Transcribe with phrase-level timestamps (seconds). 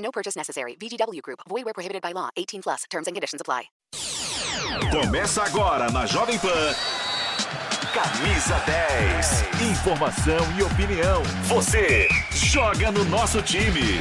[0.00, 0.76] No purchase necessary.
[0.80, 1.40] VGW Group.
[1.48, 2.30] Void where prohibited by law.
[2.36, 2.84] 18 plus.
[2.90, 3.70] Terms and conditions apply.
[4.90, 6.74] Começa agora na Jovem Pan.
[7.92, 9.70] Camisa 10.
[9.72, 11.22] Informação e opinião.
[11.44, 13.98] Você joga no nosso time.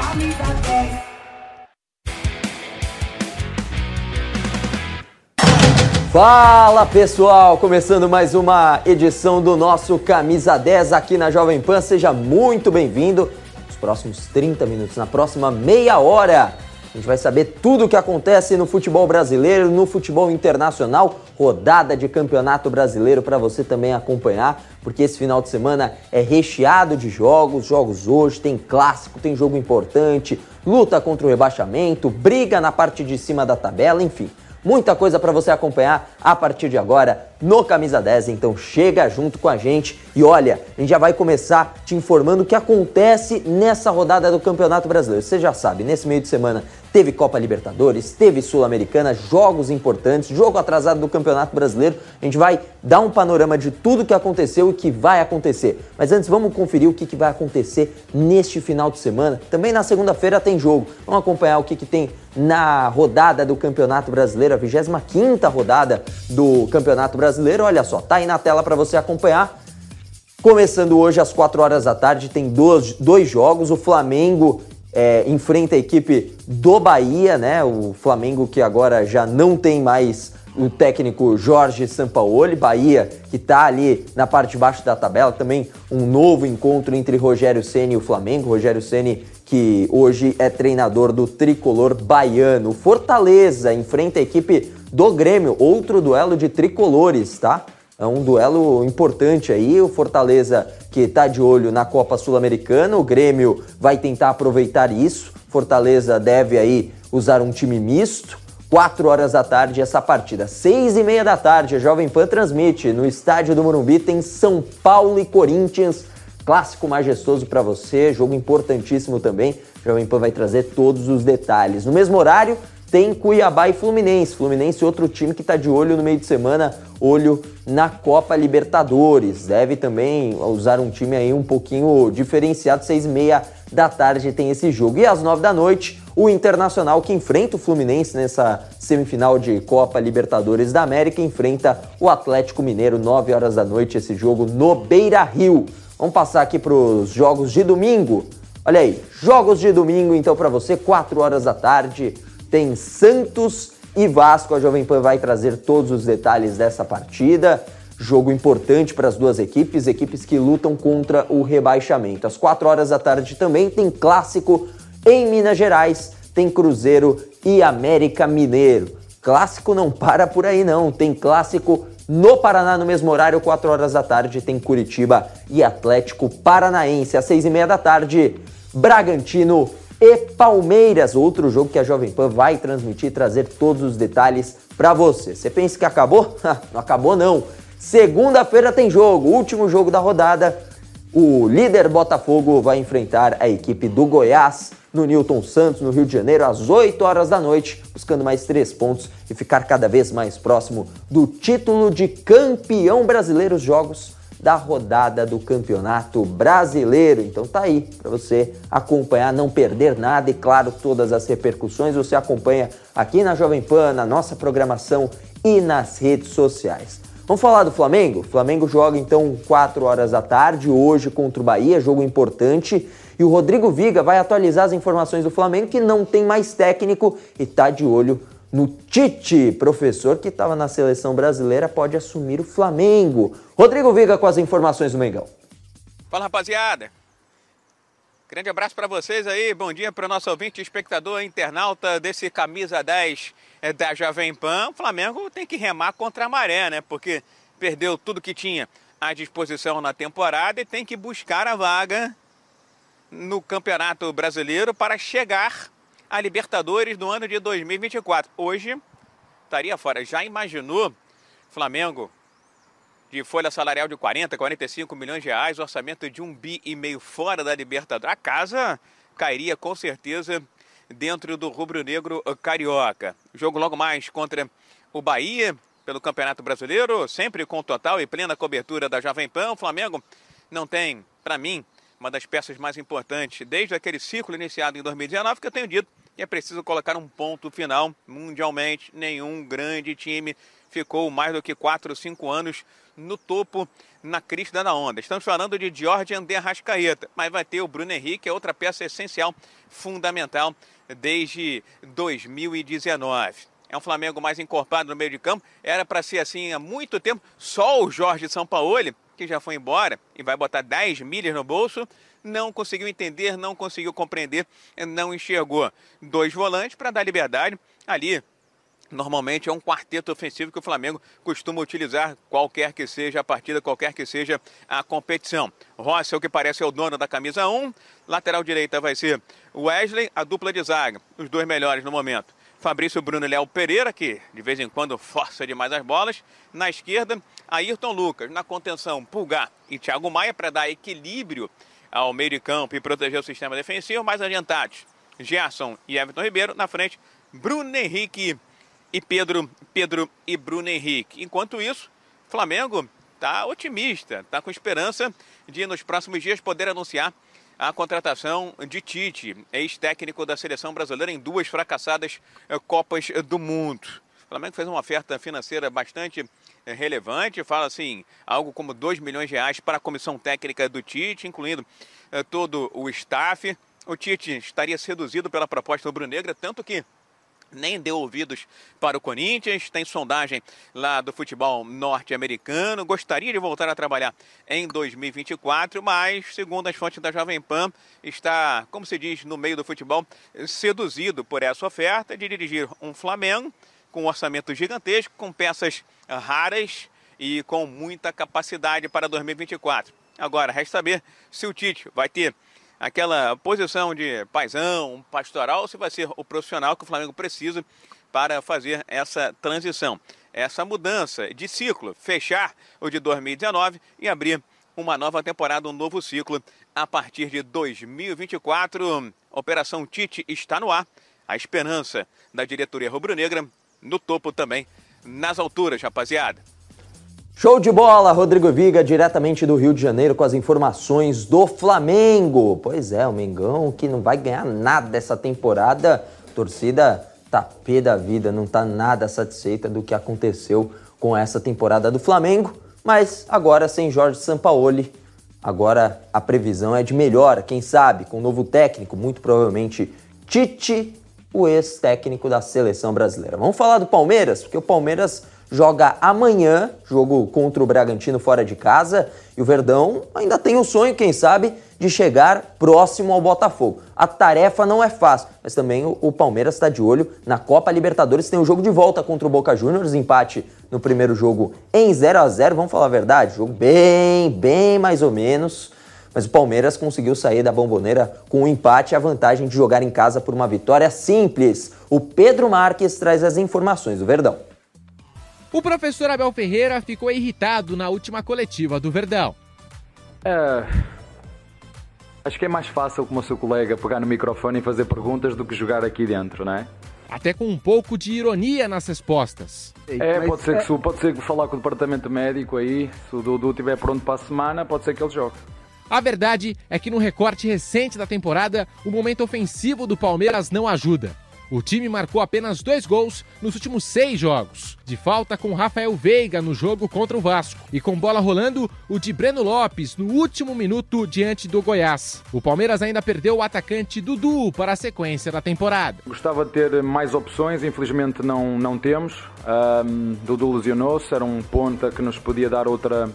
[6.11, 11.81] Fala pessoal, começando mais uma edição do nosso Camisa 10 aqui na Jovem Pan.
[11.81, 13.31] Seja muito bem-vindo.
[13.79, 16.53] Próximos 30 minutos, na próxima meia hora,
[16.93, 21.95] a gente vai saber tudo o que acontece no futebol brasileiro, no futebol internacional, rodada
[21.95, 27.07] de campeonato brasileiro para você também acompanhar, porque esse final de semana é recheado de
[27.09, 33.03] jogos, jogos hoje, tem clássico, tem jogo importante, luta contra o rebaixamento, briga na parte
[33.03, 34.29] de cima da tabela, enfim.
[34.63, 39.39] Muita coisa para você acompanhar a partir de agora no Camisa 10, então chega junto
[39.39, 43.39] com a gente e olha, a gente já vai começar te informando o que acontece
[43.45, 45.25] nessa rodada do Campeonato Brasileiro.
[45.25, 50.57] Você já sabe, nesse meio de semana teve Copa Libertadores, teve Sul-Americana, jogos importantes, jogo
[50.57, 51.95] atrasado do Campeonato Brasileiro.
[52.21, 55.79] A gente vai dar um panorama de tudo que aconteceu e que vai acontecer.
[55.97, 59.39] Mas antes vamos conferir o que, que vai acontecer neste final de semana.
[59.49, 60.87] Também na segunda-feira tem jogo.
[61.05, 66.67] Vamos acompanhar o que, que tem na rodada do Campeonato Brasileiro, a 25 rodada do
[66.71, 67.63] Campeonato Brasileiro.
[67.63, 69.59] Olha só, tá aí na tela para você acompanhar.
[70.41, 73.71] Começando hoje às 4 horas da tarde, tem dois, dois jogos.
[73.71, 74.61] O Flamengo
[74.93, 77.63] é, enfrenta a equipe do Bahia, né?
[77.63, 83.65] O Flamengo que agora já não tem mais o técnico Jorge Sampaoli, Bahia que está
[83.65, 87.97] ali na parte de baixo da tabela, também um novo encontro entre Rogério Ceni e
[87.97, 88.49] o Flamengo.
[88.49, 92.71] Rogério Ceni que hoje é treinador do tricolor baiano.
[92.71, 97.65] Fortaleza enfrenta a equipe do Grêmio, outro duelo de tricolores, tá?
[97.99, 99.81] É um duelo importante aí.
[99.81, 105.33] O Fortaleza que está de olho na Copa Sul-Americana, o Grêmio vai tentar aproveitar isso.
[105.49, 108.39] Fortaleza deve aí usar um time misto.
[108.69, 110.47] 4 horas da tarde essa partida.
[110.47, 114.63] 6 e meia da tarde, a Jovem Pan transmite no estádio do Morumbi, tem São
[114.81, 116.05] Paulo e Corinthians.
[116.45, 119.59] Clássico majestoso para você, jogo importantíssimo também.
[119.83, 121.85] A Jovem Pan vai trazer todos os detalhes.
[121.85, 122.57] No mesmo horário,
[122.89, 124.35] tem Cuiabá e Fluminense.
[124.35, 129.45] Fluminense, outro time que está de olho no meio de semana, olho na Copa Libertadores.
[129.45, 132.83] Deve também usar um time aí um pouquinho diferenciado.
[132.83, 134.97] Seis e meia da tarde tem esse jogo.
[134.97, 139.99] E às nove da noite, o Internacional que enfrenta o Fluminense nessa semifinal de Copa
[139.99, 142.97] Libertadores da América enfrenta o Atlético Mineiro.
[142.97, 145.67] Nove horas da noite esse jogo no Beira Rio.
[145.97, 148.25] Vamos passar aqui para os jogos de domingo.
[148.65, 152.15] Olha aí, jogos de domingo então para você, 4 horas da tarde
[152.49, 154.55] tem Santos e Vasco.
[154.55, 157.63] A Jovem Pan vai trazer todos os detalhes dessa partida.
[157.97, 162.25] Jogo importante para as duas equipes, equipes que lutam contra o rebaixamento.
[162.25, 164.69] Às 4 horas da tarde também tem clássico
[165.05, 168.97] em Minas Gerais, tem Cruzeiro e América Mineiro.
[169.21, 173.93] Clássico não para por aí não, tem clássico no Paraná no mesmo horário, 4 horas
[173.93, 177.17] da tarde, tem Curitiba e Atlético Paranaense.
[177.17, 178.35] Às 6 e meia da tarde,
[178.73, 179.69] Bragantino
[180.01, 184.55] e Palmeiras, outro jogo que a Jovem Pan vai transmitir e trazer todos os detalhes
[184.77, 185.35] para você.
[185.35, 186.37] Você pensa que acabou?
[186.71, 187.43] não acabou não.
[187.77, 190.57] Segunda-feira tem jogo, último jogo da rodada.
[191.11, 196.13] O líder Botafogo vai enfrentar a equipe do Goiás no Newton Santos, no Rio de
[196.13, 200.37] Janeiro, às 8 horas da noite, buscando mais três pontos e ficar cada vez mais
[200.37, 203.55] próximo do título de campeão brasileiro.
[203.55, 207.21] Os jogos da rodada do Campeonato Brasileiro.
[207.21, 212.15] Então tá aí para você acompanhar, não perder nada e claro, todas as repercussões você
[212.15, 215.09] acompanha aqui na Jovem Pan, na nossa programação
[215.43, 217.01] e nas redes sociais.
[217.27, 218.21] Vamos falar do Flamengo?
[218.21, 222.89] O Flamengo joga então 4 horas da tarde hoje contra o Bahia, jogo importante.
[223.19, 227.17] E o Rodrigo Viga vai atualizar as informações do Flamengo que não tem mais técnico
[227.37, 228.19] e tá de olho
[228.51, 233.37] no Tite, professor que estava na seleção brasileira, pode assumir o Flamengo.
[233.57, 235.27] Rodrigo Viga com as informações do Mengão.
[236.09, 236.91] Fala rapaziada,
[238.27, 242.81] grande abraço para vocês aí, bom dia para o nosso ouvinte, espectador, internauta desse camisa
[242.81, 244.69] 10 é, da Jovem Pan.
[244.69, 246.81] O Flamengo tem que remar contra a maré, né?
[246.81, 247.21] Porque
[247.59, 248.67] perdeu tudo que tinha
[248.99, 252.15] à disposição na temporada e tem que buscar a vaga
[253.11, 255.69] no Campeonato Brasileiro para chegar
[256.09, 258.31] a Libertadores no ano de 2024.
[258.35, 258.75] Hoje
[259.43, 260.03] estaria fora.
[260.03, 260.91] Já imaginou
[261.51, 262.09] Flamengo
[263.11, 266.99] de folha salarial de 40, 45 milhões de reais, orçamento de um bi e meio
[266.99, 268.13] fora da Libertadores?
[268.13, 268.79] A casa
[269.15, 270.41] cairia com certeza
[270.87, 273.15] dentro do rubro-negro carioca.
[273.33, 274.49] Jogo logo mais contra
[274.91, 275.55] o Bahia
[275.85, 279.51] pelo Campeonato Brasileiro, sempre com total e plena cobertura da Jovem Pan.
[279.51, 280.03] O Flamengo
[280.49, 281.63] não tem, para mim,
[281.99, 285.87] uma das peças mais importantes desde aquele ciclo iniciado em 2019 que eu tenho dito
[286.15, 288.91] que é preciso colocar um ponto final mundialmente.
[288.93, 290.35] Nenhum grande time
[290.69, 292.65] ficou mais do que 4 ou 5 anos
[292.95, 293.67] no topo,
[294.03, 294.99] na crista da onda.
[294.99, 298.83] Estamos falando de Jorge De Arrascaeta, mas vai ter o Bruno Henrique, é outra peça
[298.83, 299.33] essencial,
[299.69, 300.53] fundamental
[300.97, 303.47] desde 2019.
[303.69, 305.45] É um Flamengo mais encorpado no meio de campo.
[305.63, 307.21] Era para ser assim há muito tempo.
[307.37, 311.85] Só o Jorge Sampaoli, que já foi embora e vai botar 10 milhas no bolso,
[312.23, 314.47] não conseguiu entender, não conseguiu compreender,
[314.87, 315.69] não enxergou
[316.01, 318.23] dois volantes para dar liberdade ali
[318.91, 323.61] Normalmente é um quarteto ofensivo que o Flamengo costuma utilizar, qualquer que seja a partida,
[323.61, 325.51] qualquer que seja a competição.
[325.77, 327.71] Rossi o que parece é o dono da camisa 1.
[328.07, 329.21] Lateral direita vai ser
[329.53, 332.33] Wesley, a dupla de zaga, os dois melhores no momento.
[332.59, 336.23] Fabrício Bruno Léo Pereira, que de vez em quando força demais as bolas.
[336.51, 338.29] Na esquerda, Ayrton Lucas.
[338.29, 341.49] Na contenção, Pulgar e Thiago Maia para dar equilíbrio
[341.89, 344.03] ao meio de campo e proteger o sistema defensivo.
[344.03, 344.85] Mais adiantados,
[345.17, 346.53] Gerson e Everton Ribeiro.
[346.53, 346.99] Na frente,
[347.31, 348.37] Bruno Henrique
[348.91, 351.23] e Pedro, Pedro e Bruno Henrique.
[351.23, 351.89] Enquanto isso,
[352.27, 355.13] Flamengo está otimista, está com esperança
[355.47, 357.13] de nos próximos dias poder anunciar
[357.59, 363.85] a contratação de Tite, ex-técnico da seleção brasileira em duas fracassadas eh, Copas do Mundo.
[364.25, 366.23] O Flamengo fez uma oferta financeira bastante
[366.65, 370.81] eh, relevante, fala assim, algo como 2 milhões de reais para a comissão técnica do
[370.81, 371.65] Tite, incluindo
[372.13, 373.57] eh, todo o staff.
[373.85, 376.85] O Tite estaria seduzido pela proposta rubro-negra, tanto que
[377.51, 378.47] nem deu ouvidos
[378.79, 380.41] para o Corinthians, tem sondagem
[380.73, 384.13] lá do futebol norte-americano, gostaria de voltar a trabalhar
[384.47, 387.71] em 2024, mas, segundo as fontes da Jovem Pan,
[388.03, 390.05] está, como se diz no meio do futebol,
[390.47, 393.53] seduzido por essa oferta de dirigir um Flamengo
[393.91, 399.93] com um orçamento gigantesco, com peças raras e com muita capacidade para 2024.
[400.17, 401.01] Agora, resta saber
[401.31, 402.35] se o Tite vai ter
[402.79, 407.63] aquela posição de paisão, pastoral, se vai ser o profissional que o Flamengo precisa
[408.11, 409.99] para fazer essa transição,
[410.31, 414.41] essa mudança de ciclo, fechar o de 2019 e abrir
[414.77, 416.41] uma nova temporada, um novo ciclo
[416.73, 419.13] a partir de 2024.
[419.31, 420.87] Operação Tite está no ar.
[421.27, 423.45] A esperança da diretoria rubro-negra
[423.81, 424.65] no topo também,
[425.03, 426.43] nas alturas, rapaziada.
[427.41, 432.59] Show de bola, Rodrigo Viga, diretamente do Rio de Janeiro, com as informações do Flamengo.
[432.61, 436.03] Pois é, o Mengão que não vai ganhar nada essa temporada.
[436.35, 440.69] Torcida tá pé da vida, não tá nada satisfeita do que aconteceu
[440.99, 442.53] com essa temporada do Flamengo.
[442.83, 444.91] Mas agora sem Jorge Sampaoli,
[445.41, 449.93] agora a previsão é de melhora, quem sabe, com um novo técnico, muito provavelmente
[450.27, 450.93] Tite,
[451.33, 453.37] o ex-técnico da seleção brasileira.
[453.37, 458.55] Vamos falar do Palmeiras, porque o Palmeiras joga amanhã, jogo contra o Bragantino fora de
[458.55, 463.81] casa, e o Verdão ainda tem o sonho, quem sabe, de chegar próximo ao Botafogo.
[463.95, 467.71] A tarefa não é fácil, mas também o, o Palmeiras está de olho na Copa
[467.71, 471.53] Libertadores, tem o um jogo de volta contra o Boca Juniors, empate no primeiro jogo
[471.73, 475.71] em 0 a 0 vamos falar a verdade, jogo bem, bem mais ou menos.
[476.13, 479.83] Mas o Palmeiras conseguiu sair da bomboneira com um empate e a vantagem de jogar
[479.83, 481.71] em casa por uma vitória simples.
[481.87, 484.48] O Pedro Marques traz as informações do Verdão.
[485.51, 489.35] O professor Abel Ferreira ficou irritado na última coletiva do Verdão.
[490.23, 490.63] É.
[492.23, 495.35] Acho que é mais fácil, como o seu colega, pegar no microfone e fazer perguntas
[495.35, 496.67] do que jogar aqui dentro, não é?
[497.09, 499.73] Até com um pouco de ironia nas respostas.
[499.87, 503.21] É, pode ser, que, pode ser que falar com o departamento médico aí, se o
[503.23, 505.35] Dudu estiver pronto para a semana, pode ser que ele jogue.
[505.89, 510.67] A verdade é que no recorte recente da temporada, o momento ofensivo do Palmeiras não
[510.67, 511.15] ajuda.
[511.51, 514.77] O time marcou apenas dois gols nos últimos seis jogos.
[514.85, 517.59] De falta com Rafael Veiga no jogo contra o Vasco.
[517.73, 522.23] E com bola rolando, o de Breno Lopes no último minuto diante do Goiás.
[522.31, 525.97] O Palmeiras ainda perdeu o atacante Dudu para a sequência da temporada.
[526.05, 529.23] Gostava de ter mais opções, infelizmente não, não temos.
[529.47, 533.09] Um, Dudu lesionou-se, era um ponta que nos podia dar outra,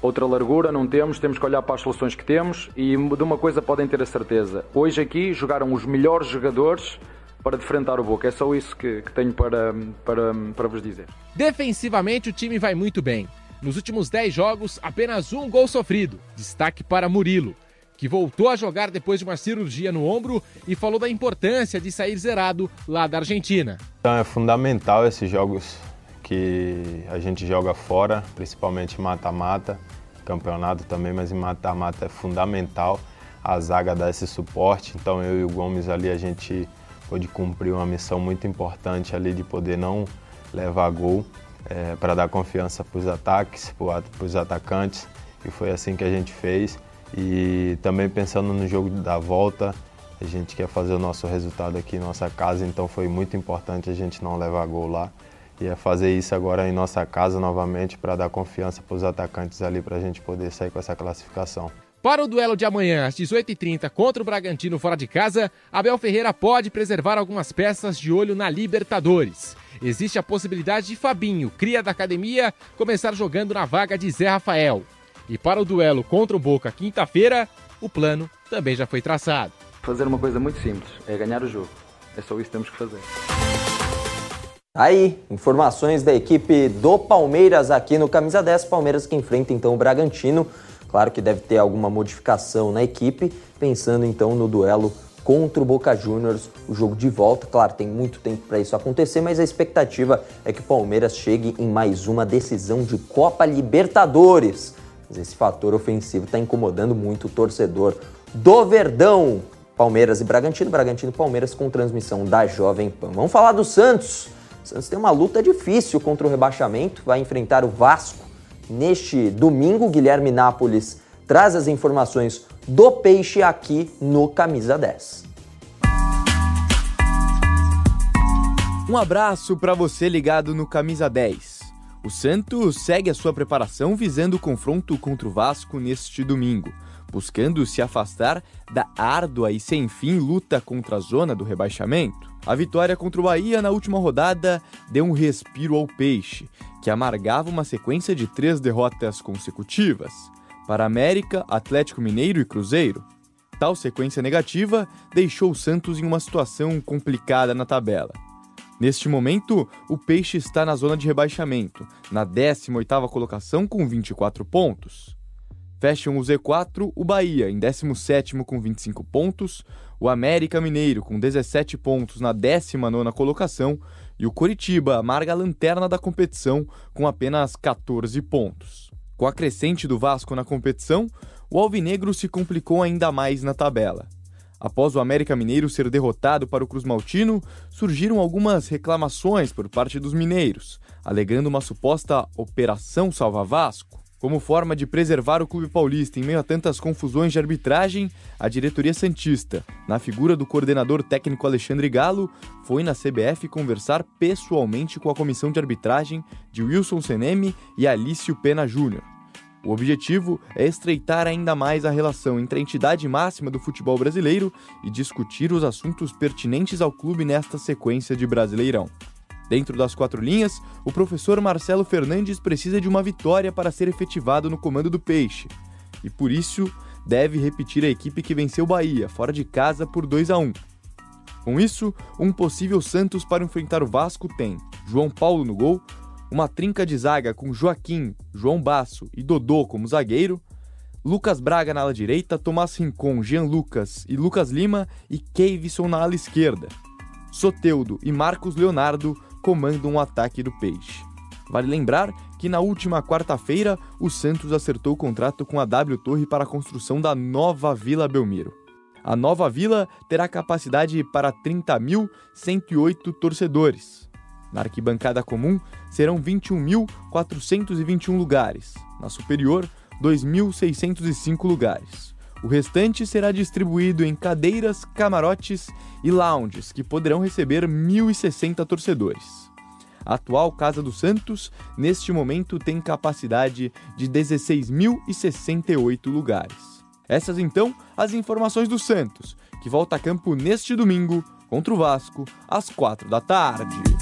[0.00, 3.36] outra largura, não temos, temos que olhar para as soluções que temos e de uma
[3.36, 4.64] coisa podem ter a certeza.
[4.72, 6.98] Hoje aqui jogaram os melhores jogadores
[7.44, 8.26] para defrontar o Boca.
[8.26, 11.04] É só isso que, que tenho para, para, para vos dizer.
[11.36, 13.28] Defensivamente, o time vai muito bem.
[13.60, 16.18] Nos últimos 10 jogos, apenas um gol sofrido.
[16.34, 17.54] Destaque para Murilo.
[17.96, 21.92] que voltou a jogar depois de uma cirurgia no ombro e falou da importância de
[21.92, 23.78] sair zerado lá da Argentina.
[24.00, 25.78] Então é fundamental esses jogos
[26.22, 29.78] que a gente joga fora, principalmente mata-mata,
[30.24, 32.98] campeonato também, mas em mata-mata é fundamental
[33.42, 34.94] a zaga dar esse suporte.
[34.96, 36.68] Então eu e o Gomes ali a gente
[37.08, 40.04] pôde cumprir uma missão muito importante ali de poder não
[40.52, 41.24] levar gol
[41.66, 45.06] é, para dar confiança para os ataques, para os atacantes
[45.44, 46.78] e foi assim que a gente fez.
[47.16, 49.74] E também pensando no jogo da volta,
[50.20, 53.90] a gente quer fazer o nosso resultado aqui em nossa casa, então foi muito importante
[53.90, 55.10] a gente não levar gol lá.
[55.60, 59.62] E é fazer isso agora em nossa casa novamente para dar confiança para os atacantes
[59.62, 61.70] ali para a gente poder sair com essa classificação.
[62.04, 66.34] Para o duelo de amanhã, às 18h30, contra o Bragantino fora de casa, Abel Ferreira
[66.34, 69.56] pode preservar algumas peças de olho na Libertadores.
[69.80, 74.82] Existe a possibilidade de Fabinho, cria da academia, começar jogando na vaga de Zé Rafael.
[75.30, 77.48] E para o duelo contra o Boca quinta-feira,
[77.80, 79.54] o plano também já foi traçado.
[79.80, 81.70] Fazer uma coisa muito simples, é ganhar o jogo.
[82.18, 83.00] É só isso que temos que fazer.
[84.76, 88.64] Aí, informações da equipe do Palmeiras aqui no Camisa 10.
[88.64, 90.46] Palmeiras que enfrenta então o Bragantino.
[90.94, 94.92] Claro que deve ter alguma modificação na equipe, pensando então no duelo
[95.24, 97.48] contra o Boca Juniors, o jogo de volta.
[97.48, 101.52] Claro, tem muito tempo para isso acontecer, mas a expectativa é que o Palmeiras chegue
[101.58, 104.76] em mais uma decisão de Copa Libertadores.
[105.08, 107.96] Mas esse fator ofensivo está incomodando muito o torcedor
[108.32, 109.40] do Verdão.
[109.76, 113.10] Palmeiras e Bragantino, Bragantino e Palmeiras com transmissão da Jovem Pan.
[113.12, 114.28] Vamos falar do Santos.
[114.62, 118.23] O Santos tem uma luta difícil contra o rebaixamento, vai enfrentar o Vasco
[118.68, 119.88] neste domingo.
[119.88, 125.24] Guilherme Nápoles traz as informações do Peixe aqui no Camisa 10.
[128.88, 131.60] Um abraço para você ligado no Camisa 10.
[132.04, 136.70] O Santos segue a sua preparação visando o confronto contra o Vasco neste domingo,
[137.14, 138.42] buscando se afastar
[138.72, 142.28] da árdua e sem fim luta contra a zona do rebaixamento.
[142.44, 146.50] A vitória contra o Bahia na última rodada deu um respiro ao Peixe,
[146.82, 150.12] que amargava uma sequência de três derrotas consecutivas
[150.66, 153.04] para América, Atlético Mineiro e Cruzeiro.
[153.60, 158.10] Tal sequência negativa deixou o Santos em uma situação complicada na tabela.
[158.80, 165.16] Neste momento, o Peixe está na zona de rebaixamento, na 18ª colocação com 24 pontos.
[165.84, 169.62] Fecham o Z4 o Bahia em 17º com 25 pontos,
[170.00, 173.78] o América Mineiro com 17 pontos na 19ª colocação
[174.18, 178.90] e o Coritiba amarga a lanterna da competição com apenas 14 pontos.
[179.14, 181.06] Com a crescente do Vasco na competição,
[181.50, 184.08] o Alvinegro se complicou ainda mais na tabela.
[184.58, 190.00] Após o América Mineiro ser derrotado para o Cruz Maltino, surgiram algumas reclamações por parte
[190.00, 194.03] dos mineiros, alegando uma suposta Operação Salva Vasco.
[194.24, 198.48] Como forma de preservar o clube paulista em meio a tantas confusões de arbitragem, a
[198.48, 202.30] diretoria Santista, na figura do coordenador técnico Alexandre Galo,
[202.64, 208.34] foi na CBF conversar pessoalmente com a comissão de arbitragem de Wilson Seneme e Alício
[208.34, 209.02] Pena Júnior.
[209.62, 214.50] O objetivo é estreitar ainda mais a relação entre a entidade máxima do futebol brasileiro
[214.82, 218.88] e discutir os assuntos pertinentes ao clube nesta sequência de Brasileirão.
[219.48, 224.48] Dentro das quatro linhas, o professor Marcelo Fernandes precisa de uma vitória para ser efetivado
[224.48, 225.48] no comando do Peixe.
[226.02, 226.72] E por isso,
[227.06, 230.52] deve repetir a equipe que venceu Bahia, fora de casa, por 2 a 1.
[231.44, 235.80] Com isso, um possível Santos para enfrentar o Vasco tem João Paulo no gol,
[236.30, 240.40] uma trinca de zaga com Joaquim, João Basso e Dodô como zagueiro,
[241.04, 246.02] Lucas Braga na ala direita, Tomás Rincon, Jean Lucas e Lucas Lima e Kevison na
[246.02, 246.66] ala esquerda.
[247.30, 251.04] Soteudo e Marcos Leonardo comandam o ataque do Peixe.
[251.50, 256.24] Vale lembrar que na última quarta-feira o Santos acertou o contrato com a W Torre
[256.26, 258.54] para a construção da nova Vila Belmiro.
[259.04, 264.08] A nova vila terá capacidade para 30.108 torcedores.
[264.50, 265.60] Na arquibancada comum
[265.90, 269.68] serão 21.421 lugares, na superior,
[270.02, 272.13] 2.605 lugares.
[272.44, 275.70] O restante será distribuído em cadeiras, camarotes
[276.04, 279.50] e lounges, que poderão receber 1.060 torcedores.
[280.04, 286.84] A atual Casa do Santos, neste momento, tem capacidade de 16.068 lugares.
[287.08, 292.26] Essas então as informações do Santos, que volta a campo neste domingo contra o Vasco,
[292.46, 293.93] às 4 da tarde.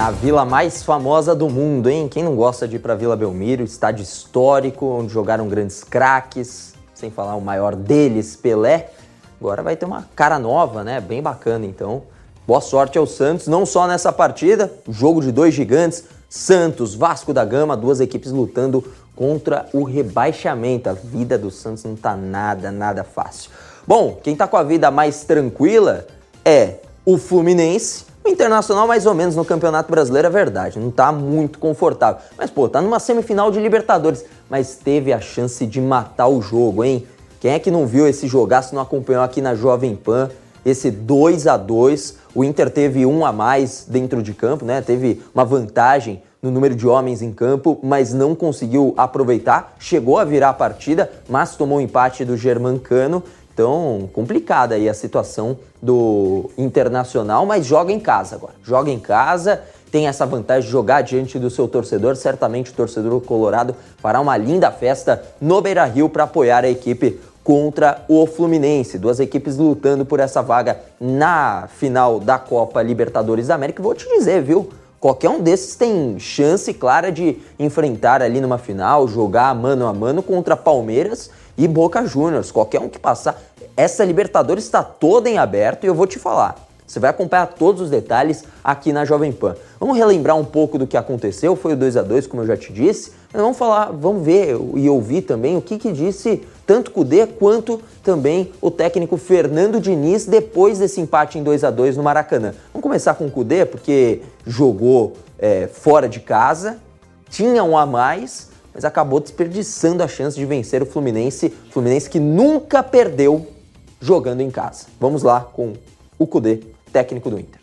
[0.00, 2.08] Na vila mais famosa do mundo, hein?
[2.08, 7.10] Quem não gosta de ir para Vila Belmiro, estádio histórico, onde jogaram grandes craques, sem
[7.10, 8.92] falar o maior deles, Pelé.
[9.38, 11.02] Agora vai ter uma cara nova, né?
[11.02, 12.04] Bem bacana, então.
[12.46, 17.44] Boa sorte ao Santos, não só nessa partida, jogo de dois gigantes, Santos, Vasco da
[17.44, 18.82] Gama, duas equipes lutando
[19.14, 20.88] contra o rebaixamento.
[20.88, 23.50] A vida do Santos não tá nada, nada fácil.
[23.86, 26.06] Bom, quem tá com a vida mais tranquila
[26.42, 28.08] é o Fluminense.
[28.30, 32.22] Internacional, mais ou menos, no Campeonato Brasileiro é verdade, não tá muito confortável.
[32.38, 36.84] Mas, pô, tá numa semifinal de Libertadores, mas teve a chance de matar o jogo,
[36.84, 37.04] hein?
[37.40, 40.30] Quem é que não viu esse jogaço, não acompanhou aqui na Jovem Pan?
[40.64, 44.80] Esse 2 a 2 O Inter teve um a mais dentro de campo, né?
[44.80, 49.74] Teve uma vantagem no número de homens em campo, mas não conseguiu aproveitar.
[49.78, 53.22] Chegou a virar a partida, mas tomou o um empate do Germancano.
[53.60, 58.54] Então, complicada aí a situação do Internacional, mas joga em casa agora.
[58.64, 59.60] Joga em casa,
[59.92, 62.16] tem essa vantagem de jogar diante do seu torcedor.
[62.16, 68.02] Certamente o torcedor colorado fará uma linda festa no Beira-Rio para apoiar a equipe contra
[68.08, 68.98] o Fluminense.
[68.98, 73.82] Duas equipes lutando por essa vaga na final da Copa Libertadores da América.
[73.82, 74.70] Vou te dizer, viu?
[74.98, 80.22] Qualquer um desses tem chance clara de enfrentar ali numa final, jogar mano a mano
[80.22, 82.50] contra Palmeiras e Boca Juniors.
[82.50, 83.40] Qualquer um que passar.
[83.80, 86.54] Essa Libertadores está toda em aberto e eu vou te falar.
[86.86, 89.56] Você vai acompanhar todos os detalhes aqui na Jovem Pan.
[89.78, 91.56] Vamos relembrar um pouco do que aconteceu.
[91.56, 93.12] Foi o 2 a 2 como eu já te disse.
[93.32, 97.80] Mas vamos falar, vamos ver e ouvir também o que, que disse tanto Cudê quanto
[98.02, 102.52] também o técnico Fernando Diniz depois desse empate em 2 a 2 no Maracanã.
[102.74, 106.76] Vamos começar com o Cudê, porque jogou é, fora de casa,
[107.30, 111.48] tinha um a mais, mas acabou desperdiçando a chance de vencer o Fluminense.
[111.70, 113.46] Fluminense que nunca perdeu
[114.00, 114.86] jogando em casa.
[114.98, 115.74] Vamos lá com
[116.18, 116.60] o Cudê,
[116.92, 117.60] técnico do Inter.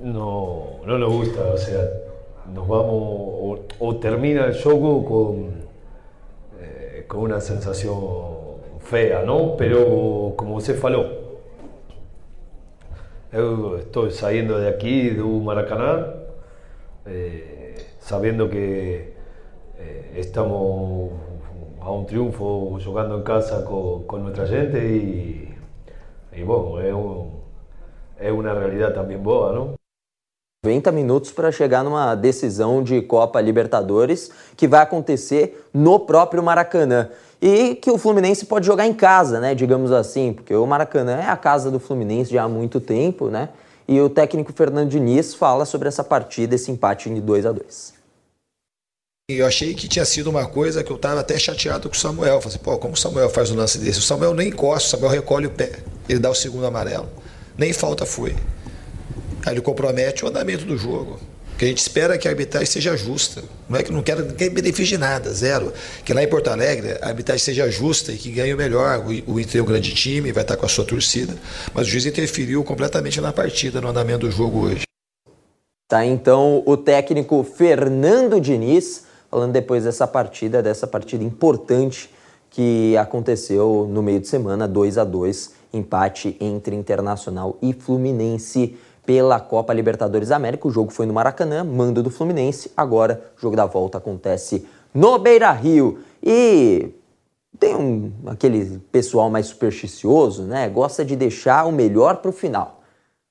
[0.00, 2.02] Não, não nos gusta, ou seja,
[2.46, 5.68] nos vamos ou, ou termina o jogo com
[7.08, 7.96] con una sensación
[8.80, 9.56] fea, ¿no?
[9.56, 11.40] Pero como você falou,
[13.32, 16.14] eu estou saindo de aqui do Maracanã,
[17.06, 19.14] eh, sabendo que
[19.78, 21.12] eh, estamos
[21.80, 25.47] a um triunfo jogando em casa com, com nossa gente e,
[26.38, 27.30] e bom, é, um,
[28.18, 29.74] é uma realidade também boa, não?
[30.64, 37.10] 90 minutos para chegar numa decisão de Copa Libertadores que vai acontecer no próprio Maracanã.
[37.40, 39.54] E que o Fluminense pode jogar em casa, né?
[39.54, 43.50] Digamos assim, porque o Maracanã é a casa do Fluminense já há muito tempo, né?
[43.86, 47.98] E o técnico Fernando Diniz fala sobre essa partida, esse empate de 2 a 2
[49.30, 52.40] eu achei que tinha sido uma coisa que eu estava até chateado com o Samuel.
[52.40, 53.98] Falei, pô, como o Samuel faz um lance desse?
[53.98, 57.08] O Samuel nem encosta, o Samuel recolhe o pé, ele dá o segundo amarelo.
[57.56, 58.34] Nem falta foi.
[59.44, 61.18] Aí ele compromete o andamento do jogo.
[61.58, 63.42] que a gente espera que a arbitragem seja justa.
[63.68, 65.72] Não é que não quero ninguém benefício de nada, zero.
[66.04, 69.00] Que lá em Porto Alegre a arbitragem seja justa e que ganhe o melhor.
[69.00, 71.34] O, o Inter é um grande time, vai estar com a sua torcida.
[71.74, 74.82] Mas o juiz interferiu completamente na partida, no andamento do jogo hoje.
[75.88, 82.10] Tá então o técnico Fernando Diniz falando depois dessa partida, dessa partida importante
[82.50, 89.40] que aconteceu no meio de semana, 2 a 2 empate entre Internacional e Fluminense pela
[89.40, 90.68] Copa Libertadores América.
[90.68, 92.70] O jogo foi no Maracanã, mando do Fluminense.
[92.76, 96.00] Agora, o jogo da volta acontece no Beira Rio.
[96.22, 96.90] E
[97.58, 100.68] tem um, aquele pessoal mais supersticioso, né?
[100.68, 102.78] Gosta de deixar o melhor para o final.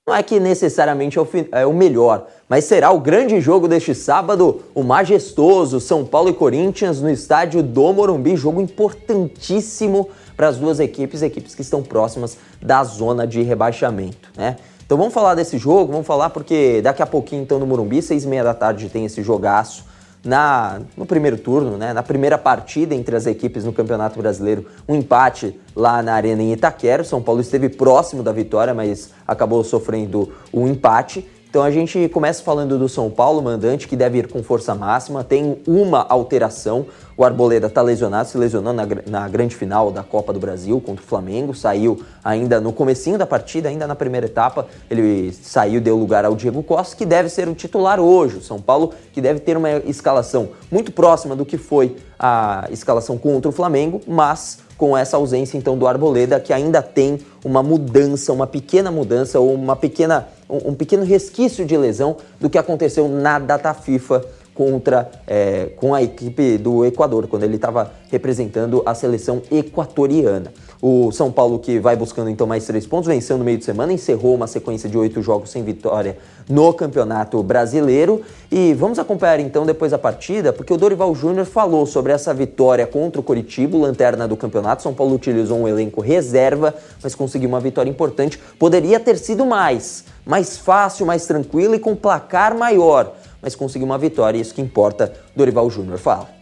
[0.08, 3.94] Não é que necessariamente é o, é o, melhor, mas será o grande jogo deste
[3.94, 8.38] sábado, o majestoso São Paulo e Corinthians no estádio do Morumbi.
[8.38, 14.56] Jogo importantíssimo para as duas equipes, equipes que estão próximas da zona de rebaixamento, né?
[14.86, 18.24] Então vamos falar desse jogo, vamos falar porque daqui a pouquinho, então, no Morumbi, seis
[18.24, 19.84] e meia da tarde, tem esse jogaço.
[20.24, 24.96] Na, no primeiro turno, né, na primeira partida entre as equipes no Campeonato Brasileiro, um
[24.96, 27.04] empate lá na Arena em Itaquera.
[27.04, 31.26] São Paulo esteve próximo da vitória, mas acabou sofrendo um empate.
[31.50, 35.24] Então a gente começa falando do São Paulo, mandante, que deve ir com força máxima.
[35.24, 36.88] Tem uma alteração.
[37.18, 41.04] O Arboleda está lesionado, se lesionou na, na, grande final da Copa do Brasil contra
[41.04, 41.52] o Flamengo.
[41.52, 44.68] Saiu ainda no comecinho da partida, ainda na primeira etapa.
[44.88, 48.38] Ele saiu, deu lugar ao Diego Costa, que deve ser o titular hoje.
[48.38, 53.18] O São Paulo que deve ter uma escalação muito próxima do que foi a escalação
[53.18, 58.32] contra o Flamengo, mas com essa ausência então do Arboleda, que ainda tem uma mudança,
[58.32, 63.08] uma pequena mudança ou uma pequena, um, um pequeno resquício de lesão do que aconteceu
[63.08, 64.24] na data FIFA
[64.58, 70.52] contra é, com a equipe do Equador, quando ele estava representando a seleção equatoriana.
[70.82, 73.94] O São Paulo, que vai buscando então mais três pontos, venceu no meio de semana,
[73.94, 76.18] encerrou uma sequência de oito jogos sem vitória
[76.50, 78.22] no Campeonato Brasileiro.
[78.52, 82.86] E vamos acompanhar então depois a partida, porque o Dorival Júnior falou sobre essa vitória
[82.88, 84.84] contra o Coritiba, lanterna do campeonato.
[84.84, 88.40] São Paulo utilizou um elenco reserva, mas conseguiu uma vitória importante.
[88.58, 93.98] Poderia ter sido mais, mais fácil, mais tranquilo e com placar maior, mas conseguiu uma
[93.98, 96.38] vitória, isso que importa, Dorival Júnior fala.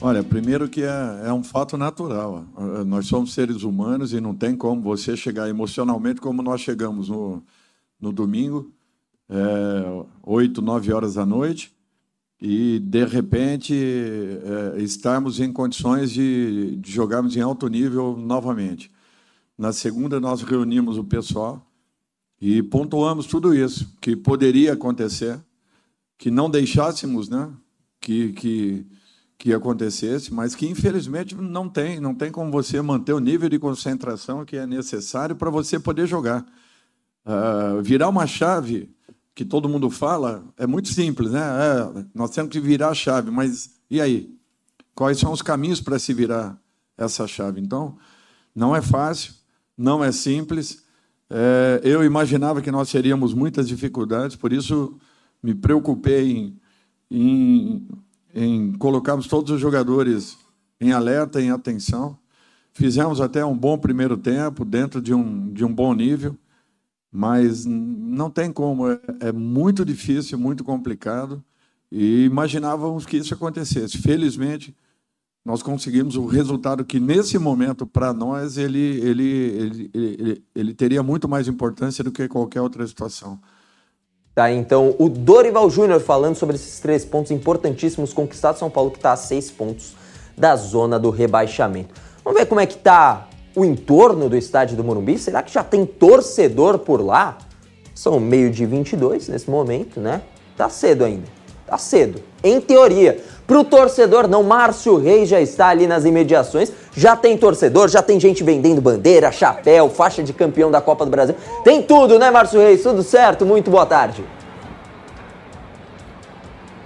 [0.00, 2.44] Olha, primeiro que é, é, um fato natural.
[2.86, 7.42] Nós somos seres humanos e não tem como você chegar emocionalmente como nós chegamos no,
[8.00, 8.72] no domingo,
[9.28, 11.72] é, 8, 9 horas da noite,
[12.40, 18.90] e de repente é, estarmos em condições de, de jogarmos em alto nível novamente.
[19.56, 21.66] Na segunda, nós reunimos o pessoal
[22.40, 25.40] e pontuamos tudo isso que poderia acontecer,
[26.18, 27.48] que não deixássemos né,
[28.00, 28.86] que, que,
[29.38, 33.58] que acontecesse, mas que infelizmente não tem, não tem como você manter o nível de
[33.58, 36.44] concentração que é necessário para você poder jogar.
[37.24, 38.90] Uh, virar uma chave
[39.34, 41.40] que todo mundo fala é muito simples, né?
[41.40, 44.36] É, nós temos que virar a chave, mas e aí?
[44.94, 46.60] Quais são os caminhos para se virar
[46.96, 47.60] essa chave?
[47.60, 47.96] Então,
[48.52, 49.32] não é fácil,
[49.76, 50.82] não é simples.
[51.30, 54.98] É, eu imaginava que nós teríamos muitas dificuldades, por isso
[55.42, 56.60] me preocupei em,
[57.10, 57.88] em,
[58.34, 60.38] em colocarmos todos os jogadores
[60.80, 62.18] em alerta, em atenção.
[62.72, 66.36] Fizemos até um bom primeiro tempo, dentro de um, de um bom nível,
[67.10, 71.42] mas não tem como, é, é muito difícil, muito complicado,
[71.90, 73.98] e imaginávamos que isso acontecesse.
[73.98, 74.76] Felizmente,
[75.44, 81.02] nós conseguimos o resultado que, nesse momento, para nós, ele, ele, ele, ele, ele teria
[81.02, 83.40] muito mais importância do que qualquer outra situação.
[84.38, 88.98] Tá, então o Dorival Júnior falando sobre esses três pontos importantíssimos conquistados São Paulo que
[88.98, 89.96] está a seis pontos
[90.36, 91.92] da zona do rebaixamento.
[92.22, 95.18] Vamos ver como é que tá o entorno do estádio do Morumbi.
[95.18, 97.36] Será que já tem torcedor por lá?
[97.92, 100.22] São meio de 22 nesse momento, né?
[100.56, 101.26] Tá cedo ainda.
[101.68, 102.22] Tá cedo.
[102.42, 103.22] Em teoria.
[103.46, 104.42] Para o torcedor, não.
[104.42, 106.72] Márcio Reis já está ali nas imediações.
[106.94, 111.10] Já tem torcedor, já tem gente vendendo bandeira, chapéu, faixa de campeão da Copa do
[111.10, 111.34] Brasil.
[111.64, 112.82] Tem tudo, né, Márcio Reis?
[112.82, 113.44] Tudo certo?
[113.44, 114.24] Muito boa tarde.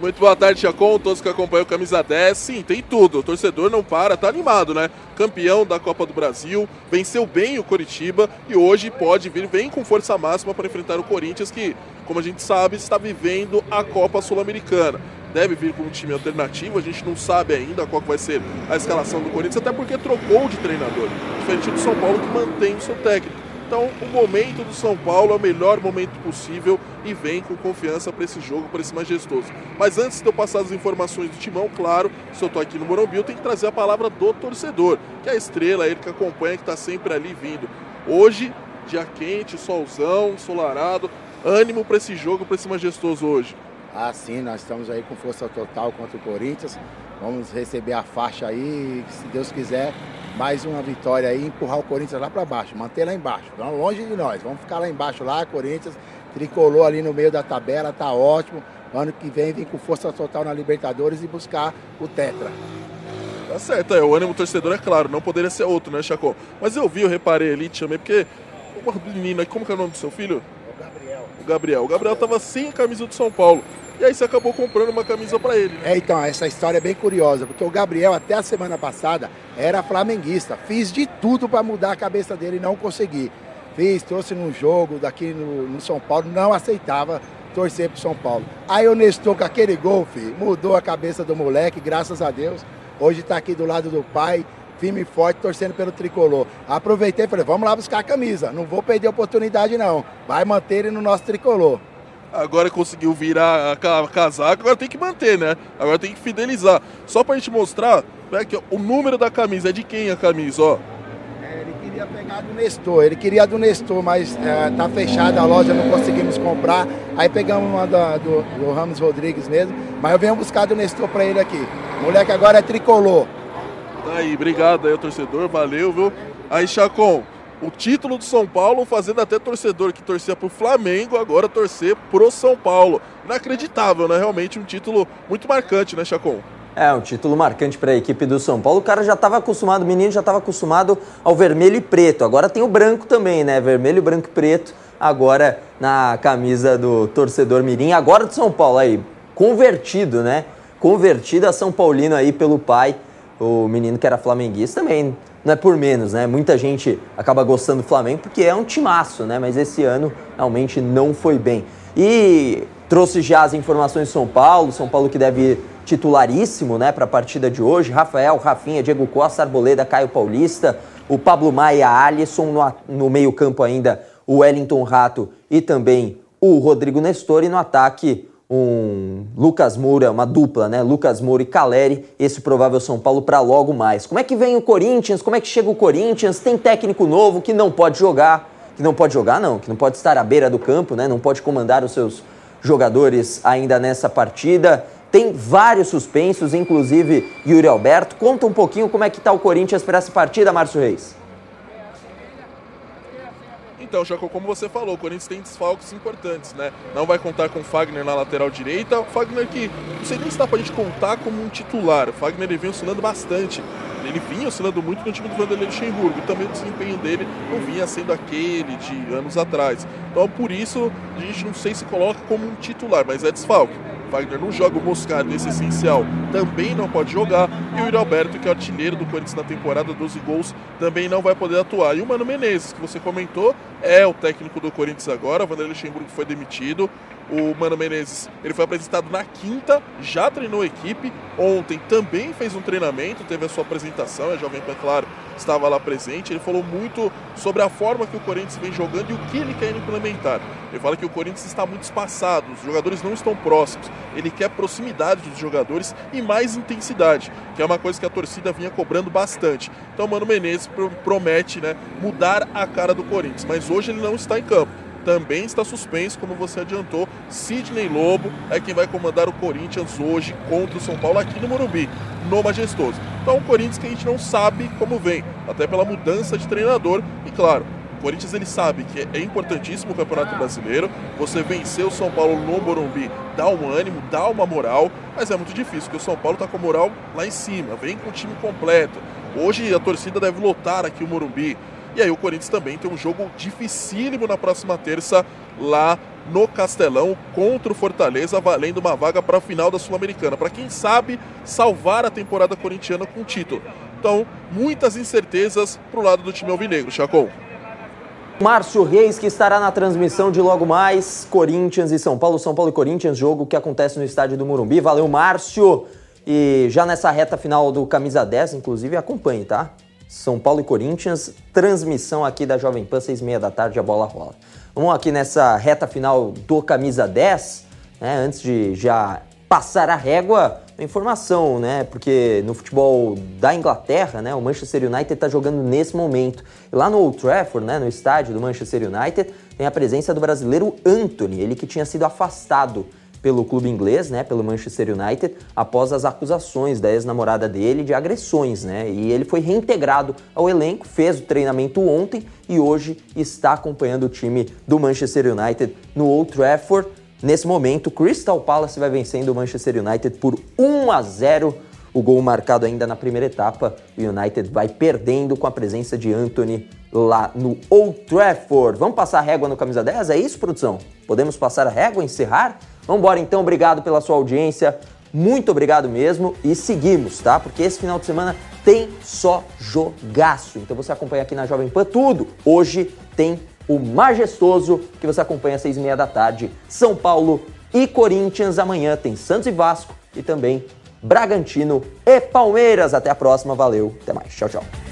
[0.00, 2.36] Muito boa tarde, Chacon, todos que acompanham o Camisa 10.
[2.36, 3.20] Sim, tem tudo.
[3.20, 4.90] O torcedor não para, tá animado, né?
[5.16, 9.84] Campeão da Copa do Brasil, venceu bem o Coritiba e hoje pode vir, vem com
[9.84, 14.20] força máxima para enfrentar o Corinthians, que, como a gente sabe, está vivendo a Copa
[14.20, 15.00] Sul-Americana
[15.32, 16.78] deve vir com um time alternativo.
[16.78, 20.48] A gente não sabe ainda qual vai ser a escalação do Corinthians, até porque trocou
[20.48, 21.08] de treinador,
[21.40, 23.40] diferente do São Paulo que mantém o seu técnico.
[23.66, 28.12] Então, o momento do São Paulo é o melhor momento possível e vem com confiança
[28.12, 29.46] para esse jogo, para esse majestoso.
[29.78, 32.84] Mas antes de eu passar as informações do timão, claro, se eu estou aqui no
[32.84, 36.10] Morumbi, eu tenho que trazer a palavra do torcedor, que é a estrela, ele que
[36.10, 37.66] acompanha, que está sempre ali vindo.
[38.06, 38.52] Hoje,
[38.86, 41.10] dia quente, solzão, ensolarado,
[41.44, 43.56] ânimo para esse jogo, para esse majestoso hoje.
[43.94, 46.78] Ah, sim, nós estamos aí com força total contra o Corinthians.
[47.20, 49.92] Vamos receber a faixa aí, se Deus quiser,
[50.36, 53.52] mais uma vitória aí, empurrar o Corinthians lá para baixo, manter lá embaixo.
[53.58, 55.96] Longe de nós, vamos ficar lá embaixo lá, Corinthians
[56.34, 58.62] tricolou ali no meio da tabela, tá ótimo.
[58.94, 62.50] Ano que vem vem com força total na Libertadores e buscar o Tetra.
[63.48, 66.34] Tá certo, é, o ânimo torcedor é claro, não poderia ser outro, né, Chacon?
[66.60, 68.26] Mas eu vi, eu reparei ali, te chamei, porque
[68.82, 70.42] uma menina, como que é o nome do seu filho?
[71.40, 71.44] O Gabriel.
[71.44, 71.84] O Gabriel.
[71.84, 73.62] O Gabriel tava sem a camisa do São Paulo.
[74.00, 75.74] E aí você acabou comprando uma camisa para ele.
[75.74, 75.92] Né?
[75.92, 79.82] É, então, essa história é bem curiosa, porque o Gabriel, até a semana passada, era
[79.82, 80.56] flamenguista.
[80.66, 83.30] Fiz de tudo para mudar a cabeça dele e não consegui.
[83.76, 87.22] Fiz, trouxe num jogo daqui no, no São Paulo, não aceitava
[87.54, 88.44] torcer pro São Paulo.
[88.68, 92.64] Aí o Nestor com aquele gol, filho, mudou a cabeça do moleque, graças a Deus.
[92.98, 94.44] Hoje está aqui do lado do pai,
[94.82, 96.44] firme e forte, torcendo pelo tricolor.
[96.68, 98.50] Aproveitei e falei, vamos lá buscar a camisa.
[98.50, 100.04] Não vou perder a oportunidade, não.
[100.26, 101.78] Vai manter ele no nosso tricolor
[102.32, 105.54] agora conseguiu virar a casaca, agora tem que manter, né?
[105.78, 106.80] Agora tem que fidelizar.
[107.06, 110.62] Só pra gente mostrar, né, que o número da camisa é de quem a camisa,
[110.62, 110.78] ó.
[111.42, 115.44] É, ele queria pegar do Nestor, ele queria do Nestor, mas é, tá fechada a
[115.44, 116.88] loja, não conseguimos comprar.
[117.18, 121.06] Aí pegamos uma do, do, do Ramos Rodrigues mesmo, mas eu venho buscar do Nestor
[121.10, 121.68] pra ele aqui.
[122.00, 123.26] O moleque agora é tricolor.
[124.04, 126.12] Tá aí, obrigado aí, torcedor, valeu, viu?
[126.50, 127.22] Aí, Chacon,
[127.62, 132.28] o título do São Paulo, fazendo até torcedor que torcia pro Flamengo, agora torcer pro
[132.28, 133.00] São Paulo.
[133.24, 134.18] Inacreditável, né?
[134.18, 136.40] Realmente um título muito marcante, né, Chacon?
[136.74, 138.80] É, um título marcante para a equipe do São Paulo.
[138.80, 142.24] O cara já estava acostumado, o menino já estava acostumado ao vermelho e preto.
[142.24, 143.60] Agora tem o branco também, né?
[143.60, 144.74] Vermelho, branco e preto.
[144.98, 147.92] Agora na camisa do torcedor Mirim.
[147.92, 149.00] Agora do São Paulo aí,
[149.34, 150.44] convertido, né?
[150.80, 152.96] Convertido a São Paulino aí pelo pai.
[153.42, 156.28] O menino que era flamenguista também não é por menos, né?
[156.28, 159.36] Muita gente acaba gostando do Flamengo porque é um timaço, né?
[159.40, 161.64] Mas esse ano realmente não foi bem.
[161.96, 166.92] E trouxe já as informações de São Paulo, São Paulo que deve ir titularíssimo, né,
[166.92, 167.90] para a partida de hoje.
[167.90, 170.78] Rafael, Rafinha, Diego Costa, Arboleda, Caio Paulista,
[171.08, 177.00] o Pablo Maia, Alisson no, no meio-campo ainda, o Wellington Rato e também o Rodrigo
[177.00, 180.82] Nestor e no ataque um Lucas Moura, uma dupla, né?
[180.82, 184.04] Lucas Moura e Caleri, esse provável São Paulo para logo mais.
[184.04, 185.22] Como é que vem o Corinthians?
[185.22, 186.38] Como é que chega o Corinthians?
[186.38, 189.96] Tem técnico novo que não pode jogar, que não pode jogar não, que não pode
[189.96, 191.08] estar à beira do campo, né?
[191.08, 192.22] Não pode comandar os seus
[192.60, 194.84] jogadores ainda nessa partida.
[195.10, 198.16] Tem vários suspensos, inclusive Yuri Alberto.
[198.16, 201.21] Conta um pouquinho como é que está o Corinthians para essa partida, Márcio Reis.
[203.92, 206.72] Então, Chaco, como você falou, o Corinthians tem desfalques importantes, né?
[206.94, 208.98] Não vai contar com o Fagner na lateral direita.
[208.98, 212.08] O Fagner que não sei nem se dá pra gente contar como um titular.
[212.08, 213.62] O Fagner ele vem oscilando bastante.
[214.06, 217.60] Ele vinha oscilando muito no time do Vanderlei Luxemburgo e também o desempenho dele não
[217.60, 219.86] vinha sendo aquele de anos atrás.
[220.10, 223.74] Então, por isso, a gente não sei se coloca como um titular, mas é desfalque.
[224.12, 227.48] Wagner não joga o Moscardo nesse essencial, também não pode jogar.
[227.74, 231.22] E o Yuri Alberto, que é artilheiro do Corinthians na temporada, 12 gols, também não
[231.22, 231.96] vai poder atuar.
[231.96, 235.44] E o Mano Menezes, que você comentou, é o técnico do Corinthians agora.
[235.44, 236.90] O Vanderlei Luxemburgo foi demitido.
[237.30, 241.10] O Mano Menezes ele foi apresentado na quinta, já treinou a equipe.
[241.38, 244.30] Ontem também fez um treinamento, teve a sua apresentação.
[244.30, 245.06] A Jovem Pan, claro,
[245.42, 246.32] estava lá presente.
[246.32, 249.54] Ele falou muito sobre a forma que o Corinthians vem jogando e o que ele
[249.54, 250.40] quer implementar.
[250.70, 253.90] Ele fala que o Corinthians está muito espaçado, os jogadores não estão próximos.
[254.16, 258.52] Ele quer proximidade dos jogadores e mais intensidade, que é uma coisa que a torcida
[258.52, 259.70] vinha cobrando bastante.
[259.92, 260.70] Então, Mano Menezes
[261.04, 265.44] promete né, mudar a cara do Corinthians, mas hoje ele não está em campo também
[265.44, 267.08] está suspenso, como você adiantou.
[267.28, 271.48] Sidney Lobo é quem vai comandar o Corinthians hoje contra o São Paulo aqui no
[271.48, 271.88] Morumbi,
[272.28, 272.98] no Majestoso.
[273.22, 277.02] Então, um Corinthians que a gente não sabe como vem, até pela mudança de treinador.
[277.26, 277.64] E claro,
[278.02, 280.90] Corinthians ele sabe que é importantíssimo o Campeonato Brasileiro.
[281.16, 285.36] Você vencer o São Paulo no Morumbi dá um ânimo, dá uma moral, mas é
[285.36, 288.10] muito difícil, porque o São Paulo está com a moral lá em cima, vem com
[288.10, 288.98] o time completo.
[289.36, 291.56] Hoje a torcida deve lotar aqui o Morumbi.
[291.94, 295.24] E aí o Corinthians também tem um jogo dificílimo na próxima terça
[295.60, 295.98] lá
[296.30, 300.36] no Castelão contra o Fortaleza, valendo uma vaga para a final da Sul-Americana.
[300.36, 303.62] Para quem sabe salvar a temporada corintiana com título.
[303.98, 307.28] Então, muitas incertezas para o lado do time alvinegro, Chacon.
[308.40, 312.38] Márcio Reis, que estará na transmissão de logo mais Corinthians e São Paulo.
[312.38, 314.80] São Paulo e Corinthians, jogo que acontece no estádio do Morumbi.
[314.80, 315.86] Valeu, Márcio!
[316.26, 319.70] E já nessa reta final do Camisa 10, inclusive, acompanhe, tá?
[320.12, 323.82] São Paulo e Corinthians, transmissão aqui da Jovem Pan, seis e meia da tarde, a
[323.82, 324.34] bola rola.
[324.74, 327.64] Vamos aqui nessa reta final do Camisa 10,
[327.98, 328.16] né?
[328.18, 331.84] Antes de já passar a régua, informação, né?
[331.84, 336.44] Porque no futebol da Inglaterra, né, o Manchester United está jogando nesse momento.
[336.70, 340.76] Lá no Old Trafford, né, no estádio do Manchester United, tem a presença do brasileiro
[340.84, 342.86] Anthony, ele que tinha sido afastado
[343.22, 348.64] pelo clube inglês, né, pelo Manchester United, após as acusações da ex-namorada dele de agressões,
[348.64, 348.90] né?
[348.90, 354.08] E ele foi reintegrado ao elenco, fez o treinamento ontem e hoje está acompanhando o
[354.08, 356.88] time do Manchester United no Old Trafford.
[357.22, 361.54] Nesse momento, Crystal Palace vai vencendo o Manchester United por 1 a 0.
[361.94, 366.12] O gol marcado ainda na primeira etapa, o United vai perdendo com a presença de
[366.12, 368.78] Anthony lá no Old Trafford.
[368.78, 370.10] Vamos passar a régua no camisa 10?
[370.10, 370.78] É isso, produção?
[371.06, 372.58] Podemos passar a régua, encerrar?
[372.86, 374.78] Vamos embora então, obrigado pela sua audiência.
[375.12, 377.38] Muito obrigado mesmo e seguimos, tá?
[377.38, 380.58] Porque esse final de semana tem só jogaço.
[380.58, 382.28] Então você acompanha aqui na Jovem Pan tudo.
[382.44, 386.50] Hoje tem o majestoso que você acompanha às seis e meia da tarde.
[386.68, 387.42] São Paulo
[387.74, 388.58] e Corinthians.
[388.58, 390.64] Amanhã tem Santos e Vasco e também
[391.02, 392.94] Bragantino e Palmeiras.
[392.94, 393.54] Até a próxima.
[393.54, 393.94] Valeu.
[394.02, 394.32] Até mais.
[394.34, 394.91] Tchau, tchau.